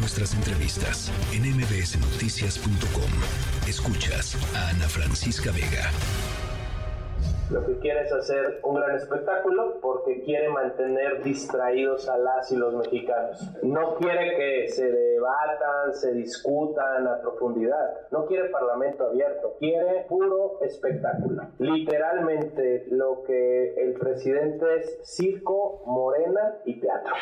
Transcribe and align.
nuestras 0.00 0.34
entrevistas 0.34 1.12
en 1.34 1.42
mbsnoticias.com. 1.42 3.10
Escuchas 3.68 4.34
a 4.56 4.70
Ana 4.70 4.88
Francisca 4.88 5.52
Vega. 5.52 5.90
Lo 7.50 7.66
que 7.66 7.78
quiere 7.80 8.02
es 8.02 8.12
hacer 8.12 8.60
un 8.62 8.76
gran 8.76 8.96
espectáculo 8.96 9.78
porque 9.82 10.22
quiere 10.22 10.48
mantener 10.48 11.22
distraídos 11.22 12.08
a 12.08 12.16
las 12.16 12.50
y 12.50 12.56
los 12.56 12.74
mexicanos. 12.74 13.42
No 13.62 13.96
quiere 13.96 14.36
que 14.36 14.68
se 14.68 14.90
debatan, 14.90 15.92
se 15.92 16.12
discutan 16.12 17.06
a 17.06 17.20
profundidad. 17.20 18.08
No 18.10 18.24
quiere 18.26 18.48
parlamento 18.48 19.04
abierto. 19.04 19.56
Quiere 19.58 20.06
puro 20.08 20.60
espectáculo. 20.62 21.42
Literalmente 21.58 22.86
lo 22.90 23.24
que 23.24 23.74
el 23.74 23.94
presidente 23.94 24.76
es 24.76 24.98
circo, 25.02 25.82
morena 25.86 26.56
y 26.64 26.80
teatro. 26.80 27.12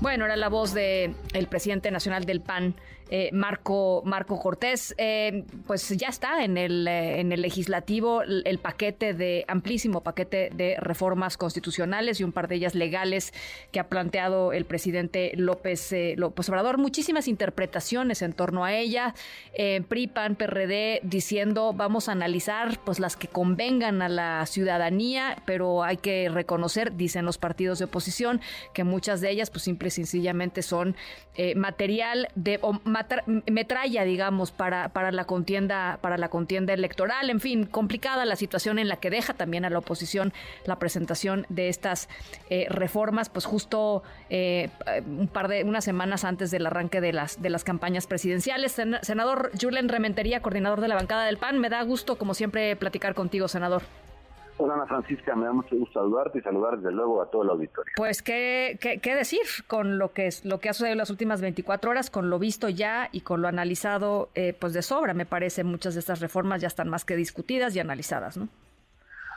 Bueno, 0.00 0.26
era 0.26 0.36
la 0.36 0.48
voz 0.48 0.74
de 0.74 1.12
el 1.32 1.46
presidente 1.48 1.90
nacional 1.90 2.24
del 2.24 2.40
PAN, 2.40 2.74
eh, 3.10 3.30
Marco, 3.32 4.02
Marco 4.04 4.38
Cortés. 4.38 4.94
Eh, 4.98 5.44
pues 5.66 5.88
ya 5.90 6.08
está 6.08 6.44
en 6.44 6.58
el, 6.58 6.86
eh, 6.86 7.20
en 7.20 7.32
el 7.32 7.40
legislativo 7.40 8.22
el, 8.22 8.58
paquete 8.58 9.14
de, 9.14 9.44
amplísimo 9.48 10.02
paquete 10.02 10.50
de 10.54 10.76
reformas 10.78 11.36
constitucionales 11.36 12.20
y 12.20 12.24
un 12.24 12.32
par 12.32 12.48
de 12.48 12.56
ellas 12.56 12.74
legales 12.74 13.32
que 13.72 13.80
ha 13.80 13.88
planteado 13.88 14.52
el 14.52 14.64
presidente 14.64 15.32
López, 15.36 15.94
López 16.16 16.48
Obrador. 16.48 16.78
Muchísimas 16.78 17.28
interpretaciones 17.28 18.22
en 18.22 18.32
torno 18.32 18.64
a 18.64 18.74
ella. 18.74 19.14
PRI, 19.88 20.06
PAN, 20.08 20.36
PRD 20.36 21.00
diciendo 21.02 21.72
vamos 21.72 22.08
a 22.08 22.12
analizar 22.12 22.78
pues 22.84 23.00
las 23.00 23.16
que 23.16 23.28
convengan 23.28 24.02
a 24.02 24.08
la 24.08 24.44
ciudadanía, 24.46 25.42
pero 25.46 25.82
hay 25.82 25.96
que 25.96 26.28
reconocer, 26.28 26.96
dicen 26.96 27.24
los 27.24 27.38
partidos 27.38 27.78
de 27.78 27.86
oposición, 27.86 28.40
que 28.74 28.84
muchas 28.84 29.20
de 29.20 29.30
ellas 29.30 29.50
pues 29.50 29.62
simplemente 29.62 29.78
sencillamente 29.78 30.62
son 30.62 30.96
material 31.54 32.28
de 32.34 32.58
o 32.62 32.80
metralla, 33.46 34.04
digamos, 34.04 34.50
para, 34.50 34.88
para 34.90 35.12
la 35.12 35.24
contienda, 35.24 35.98
para 36.00 36.18
la 36.18 36.28
contienda 36.28 36.72
electoral. 36.72 37.30
En 37.30 37.40
fin, 37.40 37.66
complicada 37.66 38.24
la 38.24 38.36
situación 38.36 38.78
en 38.78 38.88
la 38.88 38.96
que 38.96 39.10
deja 39.10 39.34
también 39.34 39.64
a 39.64 39.70
la 39.70 39.78
oposición 39.78 40.32
la 40.64 40.78
presentación 40.78 41.46
de 41.48 41.68
estas 41.68 42.08
eh, 42.50 42.66
reformas, 42.70 43.28
pues 43.28 43.44
justo 43.44 44.02
eh, 44.30 44.70
un 45.06 45.28
par 45.28 45.48
de 45.48 45.64
unas 45.64 45.84
semanas 45.84 46.24
antes 46.24 46.50
del 46.50 46.66
arranque 46.66 47.00
de 47.00 47.12
las 47.12 47.40
de 47.40 47.50
las 47.50 47.64
campañas 47.64 48.06
presidenciales. 48.06 48.72
senador 49.02 49.50
Julen 49.60 49.88
Rementería, 49.88 50.40
coordinador 50.40 50.80
de 50.80 50.88
la 50.88 50.94
bancada 50.94 51.24
del 51.24 51.38
PAN, 51.38 51.58
me 51.58 51.68
da 51.68 51.82
gusto, 51.82 52.16
como 52.16 52.34
siempre, 52.34 52.76
platicar 52.76 53.14
contigo, 53.14 53.48
senador. 53.48 53.82
Hola 54.60 54.74
Ana 54.74 54.86
Francisca, 54.86 55.36
me 55.36 55.46
da 55.46 55.52
mucho 55.52 55.76
gusto 55.76 56.00
saludarte 56.00 56.40
y 56.40 56.42
saludar 56.42 56.78
desde 56.78 56.90
luego 56.90 57.22
a 57.22 57.30
todo 57.30 57.44
el 57.44 57.50
auditorio. 57.50 57.92
Pues 57.96 58.22
qué, 58.22 58.76
qué, 58.80 59.14
decir 59.14 59.42
con 59.68 59.98
lo 59.98 60.12
que 60.12 60.26
es 60.26 60.44
lo 60.44 60.58
que 60.58 60.68
ha 60.68 60.72
sucedido 60.72 60.94
en 60.94 60.98
las 60.98 61.10
últimas 61.10 61.40
24 61.40 61.92
horas, 61.92 62.10
con 62.10 62.28
lo 62.28 62.40
visto 62.40 62.68
ya 62.68 63.08
y 63.12 63.20
con 63.20 63.40
lo 63.40 63.46
analizado 63.46 64.30
eh, 64.34 64.56
pues 64.58 64.72
de 64.72 64.82
sobra, 64.82 65.14
me 65.14 65.26
parece 65.26 65.62
muchas 65.62 65.94
de 65.94 66.00
estas 66.00 66.20
reformas 66.20 66.60
ya 66.60 66.66
están 66.66 66.88
más 66.88 67.04
que 67.04 67.14
discutidas 67.14 67.76
y 67.76 67.80
analizadas, 67.80 68.36
¿no? 68.36 68.48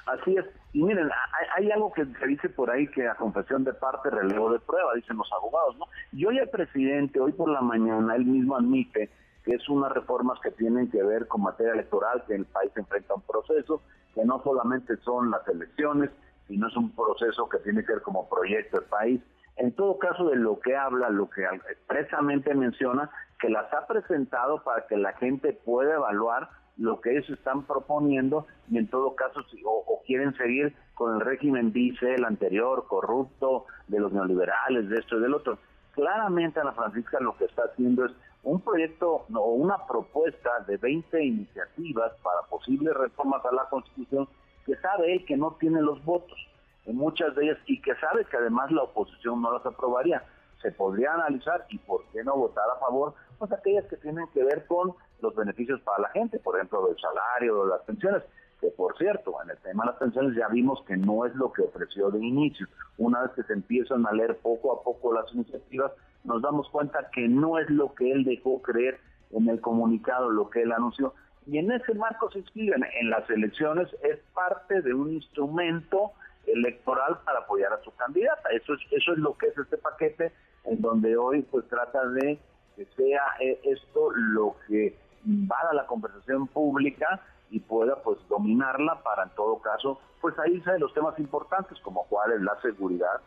Así 0.08 0.36
es. 0.36 0.46
Y 0.74 0.82
miren, 0.82 1.08
hay, 1.56 1.70
algo 1.70 1.94
que 1.94 2.04
se 2.06 2.28
dice 2.28 2.50
por 2.50 2.72
ahí 2.72 2.88
que 2.88 3.08
a 3.08 3.14
confesión 3.14 3.64
de 3.64 3.74
parte, 3.74 4.10
relevo 4.10 4.52
de 4.52 4.60
prueba, 4.60 4.96
dicen 4.96 5.18
los 5.18 5.32
abogados, 5.34 5.78
¿no? 5.78 5.86
Y 6.12 6.26
hoy 6.26 6.40
el 6.40 6.50
presidente, 6.50 7.20
hoy 7.20 7.34
por 7.34 7.50
la 7.50 7.62
mañana, 7.62 8.16
él 8.16 8.26
mismo 8.26 8.56
admite 8.56 9.10
que 9.44 9.56
es 9.56 9.70
unas 9.70 9.92
reformas 9.92 10.39
que 10.39 10.52
tienen 10.52 10.89
que 10.89 11.03
ver 11.03 11.28
con 11.28 11.42
materia 11.42 11.73
electoral, 11.73 12.23
que 12.28 12.36
el 12.36 12.45
país 12.45 12.72
enfrenta 12.75 13.16
un 13.16 13.22
proceso, 13.22 13.81
que 14.14 14.23
no 14.25 14.42
solamente 14.44 14.97
son 14.97 15.31
las 15.31 15.47
elecciones, 15.47 16.09
sino 16.47 16.67
es 16.67 16.75
un 16.75 16.92
proceso 16.95 17.47
que 17.50 17.59
tiene 17.59 17.84
que 17.84 17.94
ver 17.94 18.02
como 18.02 18.30
proyecto 18.30 18.80
del 18.80 18.89
país. 18.89 19.22
En 19.58 19.73
todo 19.73 19.97
caso, 20.00 20.30
de 20.30 20.36
lo 20.36 20.59
que 20.59 20.75
habla, 20.75 21.09
lo 21.09 21.30
que 21.30 21.44
expresamente 21.44 22.53
menciona, 22.53 23.09
que 23.39 23.50
las 23.50 23.72
ha 23.73 23.88
presentado 23.88 24.64
para 24.64 24.86
que 24.88 24.97
la 24.97 25.14
gente 25.14 25.53
pueda 25.53 25.95
evaluar 25.95 26.50
lo 26.78 27.02
que 27.02 27.12
ellos 27.12 27.30
están 27.30 27.64
proponiendo 27.64 28.47
y 28.69 28.78
en 28.78 28.88
todo 28.88 29.16
caso 29.16 29.41
si, 29.51 29.62
o, 29.66 30.01
quieren 30.06 30.34
seguir 30.35 30.74
con 30.96 31.16
el 31.16 31.22
régimen, 31.22 31.72
dice 31.72 32.16
el 32.16 32.25
anterior, 32.25 32.85
corrupto, 32.88 33.66
de 33.88 34.00
los 34.00 34.12
neoliberales, 34.12 34.90
de 34.90 35.00
esto 35.00 35.18
y 35.18 35.22
del 35.22 35.34
otro. 35.34 35.59
Claramente 35.94 36.59
Ana 36.59 36.72
Francisca 36.72 37.19
lo 37.19 37.35
que 37.38 37.46
está 37.46 37.63
haciendo 37.63 38.06
es 38.06 38.12
un 38.44 38.62
proyecto 38.62 39.25
o 39.34 39.52
una 39.53 39.85
propuesta 39.85 40.50
de 40.68 40.78
20 40.78 41.24
iniciativas 41.24 42.13
para 42.24 42.41
posibles 42.50 42.94
reformas 42.94 43.46
a 43.46 43.52
la 43.52 43.69
Constitución 43.69 44.28
que 44.66 44.75
sabe 44.78 45.13
él 45.13 45.25
que 45.25 45.38
no 45.38 45.57
tiene 45.59 45.81
los 45.81 46.03
votos 46.06 46.38
en 46.85 46.96
muchas 46.96 47.35
de 47.35 47.46
ellas 47.46 47.57
y 47.66 47.81
que 47.81 47.94
sabe 47.96 48.25
que 48.25 48.38
además 48.38 48.72
la 48.72 48.84
oposición 48.84 49.41
no 49.41 49.51
las 49.51 49.66
aprobaría. 49.66 50.24
Se 50.62 50.72
podría 50.72 51.13
analizar 51.13 51.66
y 51.69 51.78
por 51.80 52.06
qué 52.12 52.24
no 52.24 52.35
votar 52.35 52.66
a 52.69 52.80
favor, 52.80 53.13
pues 53.38 53.51
aquellas 53.51 53.85
que 53.85 53.97
tienen 53.97 54.28
que 54.34 54.44
ver 54.44 54.66
con 54.68 54.94
los 55.22 55.35
beneficios 55.35 55.81
para 55.81 56.03
la 56.03 56.09
gente, 56.09 56.40
por 56.40 56.56
ejemplo, 56.56 56.88
del 56.88 56.97
salario, 57.00 57.63
de 57.63 57.69
las 57.69 57.81
pensiones, 57.81 58.24
que 58.62 58.70
por 58.70 58.96
cierto, 58.98 59.34
en 59.44 59.50
el 59.50 59.58
tema 59.58 59.84
de 59.84 59.92
las 59.92 60.00
pensiones 60.00 60.38
ya 60.38 60.48
vimos 60.48 60.84
que 60.86 60.96
no 60.96 61.26
es 61.26 61.36
lo 61.36 61.52
que 61.52 61.64
ofreció 61.64 62.12
de 62.12 62.20
inicio. 62.20 62.68
Una 62.98 63.24
vez 63.24 63.32
que 63.32 63.44
se 63.44 63.54
empiezan 63.54 64.06
a 64.06 64.14
leer 64.14 64.38
poco 64.38 64.72
a 64.72 64.84
poco 64.84 65.12
las 65.14 65.26
iniciativas, 65.34 65.92
nos 66.24 66.44
damos 66.44 66.70
cuenta 66.70 67.10
que 67.12 67.28
no 67.28 67.58
es 67.58 67.68
lo 67.72 67.96
que 67.96 68.12
él 68.12 68.24
dejó 68.24 68.62
creer 68.62 69.00
en 69.32 69.50
el 69.50 69.60
comunicado, 69.60 70.30
lo 70.30 70.50
que 70.52 70.62
él 70.62 70.72
anunció. 70.72 71.16
Y 71.48 71.58
en 71.58 71.72
ese 71.72 71.96
marco 71.96 72.30
se 72.32 72.40
inscriben 72.40 72.86
en 73.00 73.10
las 73.10 73.28
elecciones, 73.32 73.88
es 74.04 74.20
parte 74.36 74.82
de 74.82 74.94
un 74.94 75.12
instrumento 75.12 76.12
electoral 76.46 77.18
para 77.26 77.40
apoyar 77.40 77.74
a 77.74 77.82
su 77.82 77.92
candidata. 77.96 78.50
Eso 78.52 78.76
es, 78.76 78.80
eso 78.92 79.14
es 79.14 79.18
lo 79.18 79.36
que 79.38 79.48
es 79.48 79.58
este 79.58 79.78
paquete, 79.78 80.32
en 80.66 80.80
donde 80.82 81.18
hoy 81.18 81.42
pues 81.42 81.68
trata 81.68 82.08
de 82.10 82.38
que 82.76 82.86
sea 82.96 83.22
eh, 83.40 83.60
esto 83.64 84.12
lo 84.12 84.56
que 84.68 84.96
invada 85.26 85.74
la 85.74 85.88
conversación 85.88 86.48
pública 86.48 87.22
pueda 87.72 87.96
pues 88.04 88.18
dominarla 88.28 89.02
para 89.02 89.24
en 89.24 89.30
todo 89.30 89.59
caso 89.59 89.98
pues 90.20 90.38
ahí 90.40 90.59
de 90.59 90.78
los 90.78 90.94
temas 90.94 91.18
importantes 91.18 91.80
como 91.80 92.06
cuál 92.09 92.34
es 92.34 92.42
la 92.42 92.59
seguridad, 92.62 93.22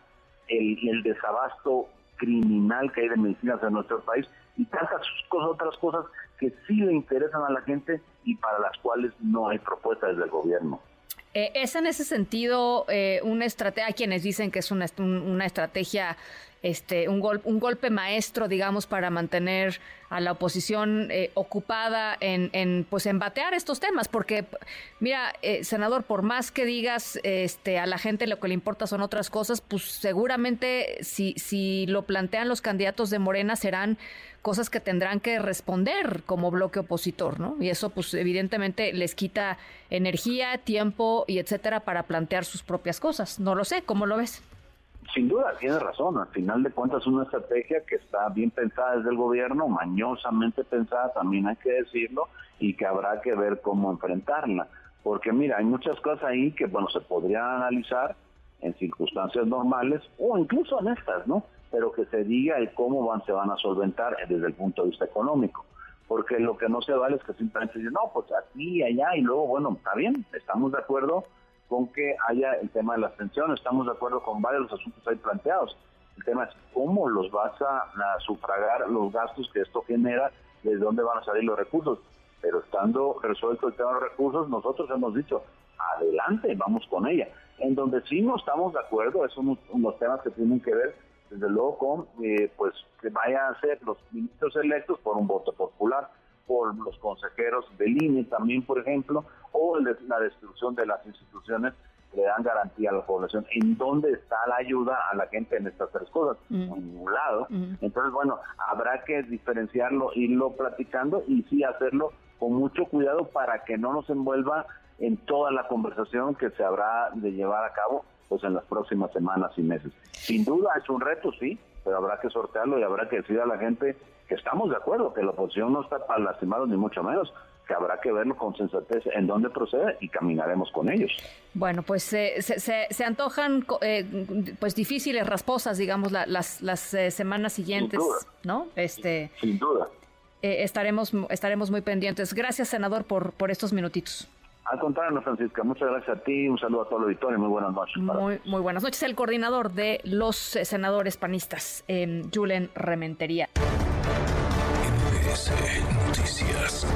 el, 0.49 0.79
el 0.87 1.03
desabasto 1.03 1.87
criminal 2.17 2.93
que 2.93 3.01
hay 3.01 3.09
de 3.09 3.17
medicinas 3.17 3.63
en 3.63 3.73
nuestro 3.73 4.01
país 4.01 4.27
y 4.59 4.67
tantas 4.67 5.01
cosas, 5.31 5.49
otras 5.49 5.77
cosas 5.79 6.05
que 6.39 6.51
sí 6.67 6.75
le 6.75 6.93
interesan 6.93 7.43
a 7.43 7.51
la 7.51 7.63
gente 7.63 8.03
y 8.25 8.37
para 8.37 8.59
las 8.59 8.77
cuales 8.83 9.13
no 9.19 9.49
hay 9.49 9.59
propuestas 9.59 10.15
del 10.19 10.29
gobierno. 10.29 10.79
Eh, 11.33 11.51
¿Es 11.55 11.75
en 11.75 11.87
ese 11.87 12.05
sentido 12.05 12.85
eh, 12.89 13.21
una 13.25 13.47
estrategia, 13.47 13.95
quienes 13.95 14.23
dicen 14.23 14.51
que 14.51 14.59
es 14.59 14.71
una, 14.71 14.87
una 14.99 15.47
estrategia 15.47 16.19
este, 16.65 17.11
un, 17.11 17.23
un 17.45 17.61
golpe 17.61 17.91
maestro, 17.91 18.49
digamos, 18.49 18.87
para 18.87 19.11
mantener 19.11 19.81
a 20.09 20.19
la 20.21 20.33
oposición 20.33 21.09
eh, 21.11 21.31
ocupada 21.35 22.17
en, 22.21 22.49
en, 22.55 22.87
pues, 22.89 23.05
en 23.05 23.19
batear 23.19 23.53
estos 23.53 23.81
temas, 23.81 24.09
porque, 24.09 24.47
mira, 24.99 25.35
eh, 25.43 25.63
senador, 25.63 26.05
por 26.05 26.23
más 26.23 26.51
que 26.51 26.65
digas 26.65 27.21
este, 27.23 27.79
a 27.79 27.85
la 27.85 27.99
gente 27.99 28.27
lo 28.27 28.41
que 28.41 28.49
le 28.49 28.55
importa 28.55 28.87
son 28.87 29.03
otras 29.03 29.29
cosas, 29.29 29.61
pues 29.61 29.83
seguramente 29.83 30.97
si, 31.03 31.35
si 31.37 31.85
lo 31.87 32.03
plantean 32.07 32.49
los 32.49 32.63
candidatos 32.63 33.11
de 33.11 33.19
Morena 33.19 33.57
serán 33.57 33.99
cosas 34.41 34.71
que 34.71 34.81
tendrán 34.81 35.21
que 35.21 35.39
responder 35.39 36.23
como 36.25 36.51
bloque 36.51 36.79
opositor, 36.79 37.41
¿no? 37.41 37.59
Y 37.61 37.69
eso, 37.69 37.91
pues, 37.91 38.15
evidentemente 38.15 38.95
les 38.95 39.15
quita 39.15 39.59
energía, 39.91 40.57
tiempo 40.57 41.27
y 41.29 41.41
etcétera 41.41 41.81
para 41.81 42.05
plantear 42.05 42.47
sus 42.47 42.63
propias 42.63 43.01
cosas. 43.01 43.39
No 43.39 43.55
lo 43.55 43.67
sé, 43.67 43.83
¿cómo 43.83 44.07
lo 44.07 44.17
ves? 44.17 44.41
Sin 45.15 45.29
duda, 45.29 45.55
tiene 45.61 45.79
razón. 45.79 46.19
Al 46.19 46.27
final 46.29 46.65
de 46.65 46.73
cuentas, 46.73 47.03
es 47.03 47.07
una 47.07 47.23
estrategia 47.23 47.85
que 47.87 47.95
está 47.95 48.29
bien 48.31 48.51
pensada 48.51 48.97
desde 48.97 49.11
el 49.11 49.17
gobierno, 49.17 49.69
mañosamente 49.69 50.65
pensada, 50.65 51.13
también 51.13 51.47
hay 51.47 51.55
que 51.57 51.71
decirlo, 51.71 52.29
y 52.59 52.75
que 52.75 52.85
habrá 52.85 53.21
que 53.21 53.33
ver 53.35 53.61
cómo 53.61 53.93
enfrentarla. 53.93 54.67
Porque 55.05 55.33
mira, 55.33 55.59
hay 55.59 55.65
muchas 55.65 56.01
cosas 56.01 56.25
ahí 56.25 56.51
que, 56.53 56.67
bueno, 56.67 56.89
se 56.89 57.01
podrían 57.01 57.45
analizar 57.45 58.17
en 58.61 58.75
circunstancias 58.75 59.47
normales 59.47 60.03
o 60.19 60.37
incluso 60.37 60.81
en 60.81 60.89
estas, 60.89 61.27
¿no? 61.29 61.45
Pero 61.71 61.93
que 61.93 62.07
se 62.07 62.25
diga 62.25 62.59
el 62.59 62.73
cómo 62.75 63.07
van, 63.07 63.25
se 63.25 63.33
van 63.33 63.51
a 63.51 63.57
solventar 63.57 64.17
desde 64.29 64.47
el 64.47 64.55
punto 64.55 64.83
de 64.83 64.91
vista 64.91 65.05
económico. 65.05 65.65
Porque 66.09 66.41
lo 66.41 66.57
que 66.57 66.69
no 66.69 66.83
se 66.83 66.93
vale 66.93 67.17
es 67.17 67.23
que 67.23 67.35
simplemente 67.35 67.79
dicen, 67.79 67.93
no, 67.93 68.11
pues 68.13 68.27
aquí, 68.33 68.83
allá, 68.83 69.15
y 69.17 69.21
luego, 69.21 69.47
bueno, 69.47 69.75
está 69.77 69.95
bien, 69.95 70.27
estamos 70.33 70.73
de 70.73 70.79
acuerdo 70.79 71.25
con 71.69 71.89
que 71.89 72.17
haya 72.29 72.55
el 72.55 72.71
tema 72.71 72.95
de 72.95 73.01
las 73.01 73.13
pensiones. 73.13 73.59
Estamos 73.59 73.87
de 73.87 73.93
acuerdo 73.93 74.23
con 74.23 74.43
varios 74.43 74.67
de 74.67 74.71
los 74.71 74.81
asuntos 74.81 75.07
ahí 75.07 75.17
planteados. 75.17 75.77
El 76.17 76.25
tema 76.25 76.45
es 76.45 76.51
cómo 76.73 77.09
los 77.09 77.31
vas 77.31 77.61
a, 77.63 77.91
sufragar 78.21 78.89
los 78.89 79.13
gastos 79.13 79.51
que 79.53 79.61
esto 79.61 79.83
genera, 79.83 80.31
de 80.63 80.77
dónde 80.77 81.03
van 81.03 81.19
a 81.19 81.25
salir 81.25 81.45
los 81.45 81.59
recursos. 81.59 81.99
Pero 82.41 82.61
estando 82.61 83.19
resuelto 83.23 83.69
el 83.69 83.75
tema 83.75 83.95
de 83.95 84.01
los 84.01 84.11
recursos, 84.11 84.49
nosotros 84.49 84.89
hemos 84.91 85.15
dicho, 85.15 85.43
adelante, 85.97 86.55
vamos 86.57 86.87
con 86.89 87.07
ella. 87.07 87.29
En 87.59 87.75
donde 87.75 88.03
sí 88.03 88.21
no 88.21 88.37
estamos 88.37 88.73
de 88.73 88.81
acuerdo, 88.81 89.29
son 89.31 89.59
unos 89.71 89.99
temas 89.99 90.21
que 90.23 90.31
tienen 90.31 90.61
que 90.61 90.75
ver, 90.75 90.95
desde 91.31 91.49
luego, 91.49 91.79
con 91.79 92.07
eh, 92.23 92.51
pues 92.57 92.75
que 93.01 93.09
vayan 93.09 93.53
a 93.53 93.61
ser 93.61 93.83
los 93.83 93.99
ministros 94.13 94.55
electos 94.57 94.99
por 95.01 95.17
un 95.17 95.27
voto 95.27 95.53
popular 95.53 95.64
por 96.77 96.87
los 96.87 96.99
consejeros 96.99 97.67
del 97.79 98.03
INE 98.03 98.25
también, 98.25 98.63
por 98.63 98.79
ejemplo, 98.79 99.25
o 99.53 99.79
la 99.79 100.21
destrucción 100.21 100.75
de 100.75 100.87
las 100.87 101.05
instituciones 101.07 101.75
le 102.15 102.23
dan 102.23 102.43
garantía 102.43 102.91
a 102.91 102.95
la 102.95 103.07
población. 103.07 103.47
¿En 103.51 103.77
dónde 103.77 104.13
está 104.13 104.37
la 104.49 104.57
ayuda 104.57 104.97
a 105.11 105.17
la 105.17 105.27
gente 105.27 105.57
en 105.57 105.67
estas 105.67 105.91
tres 105.91 106.09
cosas? 106.11 106.37
Mm. 106.49 106.63
En 106.63 106.95
ningún 106.95 107.13
lado. 107.13 107.47
Mm. 107.51 107.75
Entonces, 107.81 108.13
bueno, 108.13 108.39
habrá 108.59 109.03
que 109.05 109.23
diferenciarlo, 109.25 110.11
irlo 110.15 110.53
platicando 110.53 111.25
y 111.27 111.43
sí 111.45 111.65
hacerlo 111.65 112.13
con 112.39 112.53
mucho 112.53 112.85
cuidado 112.87 113.27
para 113.27 113.65
que 113.65 113.79
no 113.79 113.93
nos 113.93 114.09
envuelva 114.11 114.67
en 114.99 115.17
toda 115.17 115.51
la 115.51 115.67
conversación 115.67 116.35
que 116.35 116.51
se 116.51 116.63
habrá 116.63 117.11
de 117.15 117.33
llevar 117.33 117.65
a 117.65 117.73
cabo 117.73 118.05
pues 118.29 118.43
en 118.45 118.55
las 118.55 118.65
próximas 118.65 119.13
semanas 119.13 119.53
y 119.57 119.63
meses. 119.63 119.93
Sin 120.13 120.45
duda 120.45 120.71
es 120.77 120.89
un 120.89 121.01
reto, 121.01 121.31
sí, 121.39 121.59
pero 121.85 121.99
habrá 121.99 122.19
que 122.21 122.31
sortearlo 122.31 122.79
y 122.79 122.83
habrá 122.83 123.09
que 123.09 123.17
decir 123.17 123.41
a 123.41 123.47
la 123.47 123.59
gente 123.59 123.97
que 124.29 124.35
estamos 124.35 124.71
de 124.71 124.77
acuerdo, 124.77 125.13
que 125.13 125.23
la 125.23 125.31
oposición 125.31 125.73
no 125.73 125.83
está 125.83 126.07
para 126.07 126.19
lastimados 126.19 126.69
ni 126.69 126.77
mucho 126.77 127.03
menos, 127.03 127.33
que 127.67 127.75
habrá 127.75 128.01
que 128.01 128.13
verlo 128.13 128.37
con 128.37 128.55
sensatez 128.57 129.05
en 129.15 129.27
dónde 129.27 129.51
procede 129.51 129.97
y 130.01 130.09
caminaremos 130.09 130.71
con 130.73 130.91
ellos. 130.91 131.13
Bueno, 131.55 131.83
pues 131.83 132.13
eh, 132.13 132.35
se, 132.41 132.61
se, 132.61 132.87
se, 132.91 133.05
antojan 133.05 133.65
eh, 133.81 134.57
pues 134.59 134.75
difíciles, 134.75 135.27
rasposas, 135.27 135.79
digamos, 135.79 136.13
la, 136.13 136.27
las, 136.27 136.61
las 136.63 136.93
eh, 136.95 137.11
semanas 137.11 137.55
siguientes, 137.55 138.01
¿no? 138.43 138.69
Este, 138.77 139.31
Sin 139.41 139.59
duda. 139.59 139.89
estaremos, 140.43 141.13
estaremos 141.31 141.71
muy 141.71 141.81
pendientes. 141.81 142.35
Gracias, 142.35 142.69
senador, 142.69 143.05
por, 143.05 143.33
por 143.33 143.51
estos 143.51 143.73
minutitos. 143.73 144.29
Al 144.65 144.79
contrario, 144.79 145.21
Francisca, 145.21 145.63
muchas 145.63 145.89
gracias 145.91 146.17
a 146.17 146.21
ti, 146.23 146.49
un 146.49 146.59
saludo 146.59 146.83
a 146.83 146.89
todo 146.89 146.99
el 147.01 147.05
auditorio 147.05 147.37
y 147.37 147.41
muy 147.41 147.51
buenas 147.51 147.73
noches. 147.73 147.97
Muy, 147.99 148.41
muy 148.47 148.63
buenas 148.63 148.83
noches. 148.83 149.03
El 149.03 149.15
coordinador 149.15 149.73
de 149.73 150.01
los 150.05 150.37
senadores 150.37 151.19
panistas, 151.19 151.85
eh, 151.87 152.23
Julen 152.33 152.71
Rementería. 152.75 153.51
MBS 155.35 155.53
Noticias. 156.07 156.87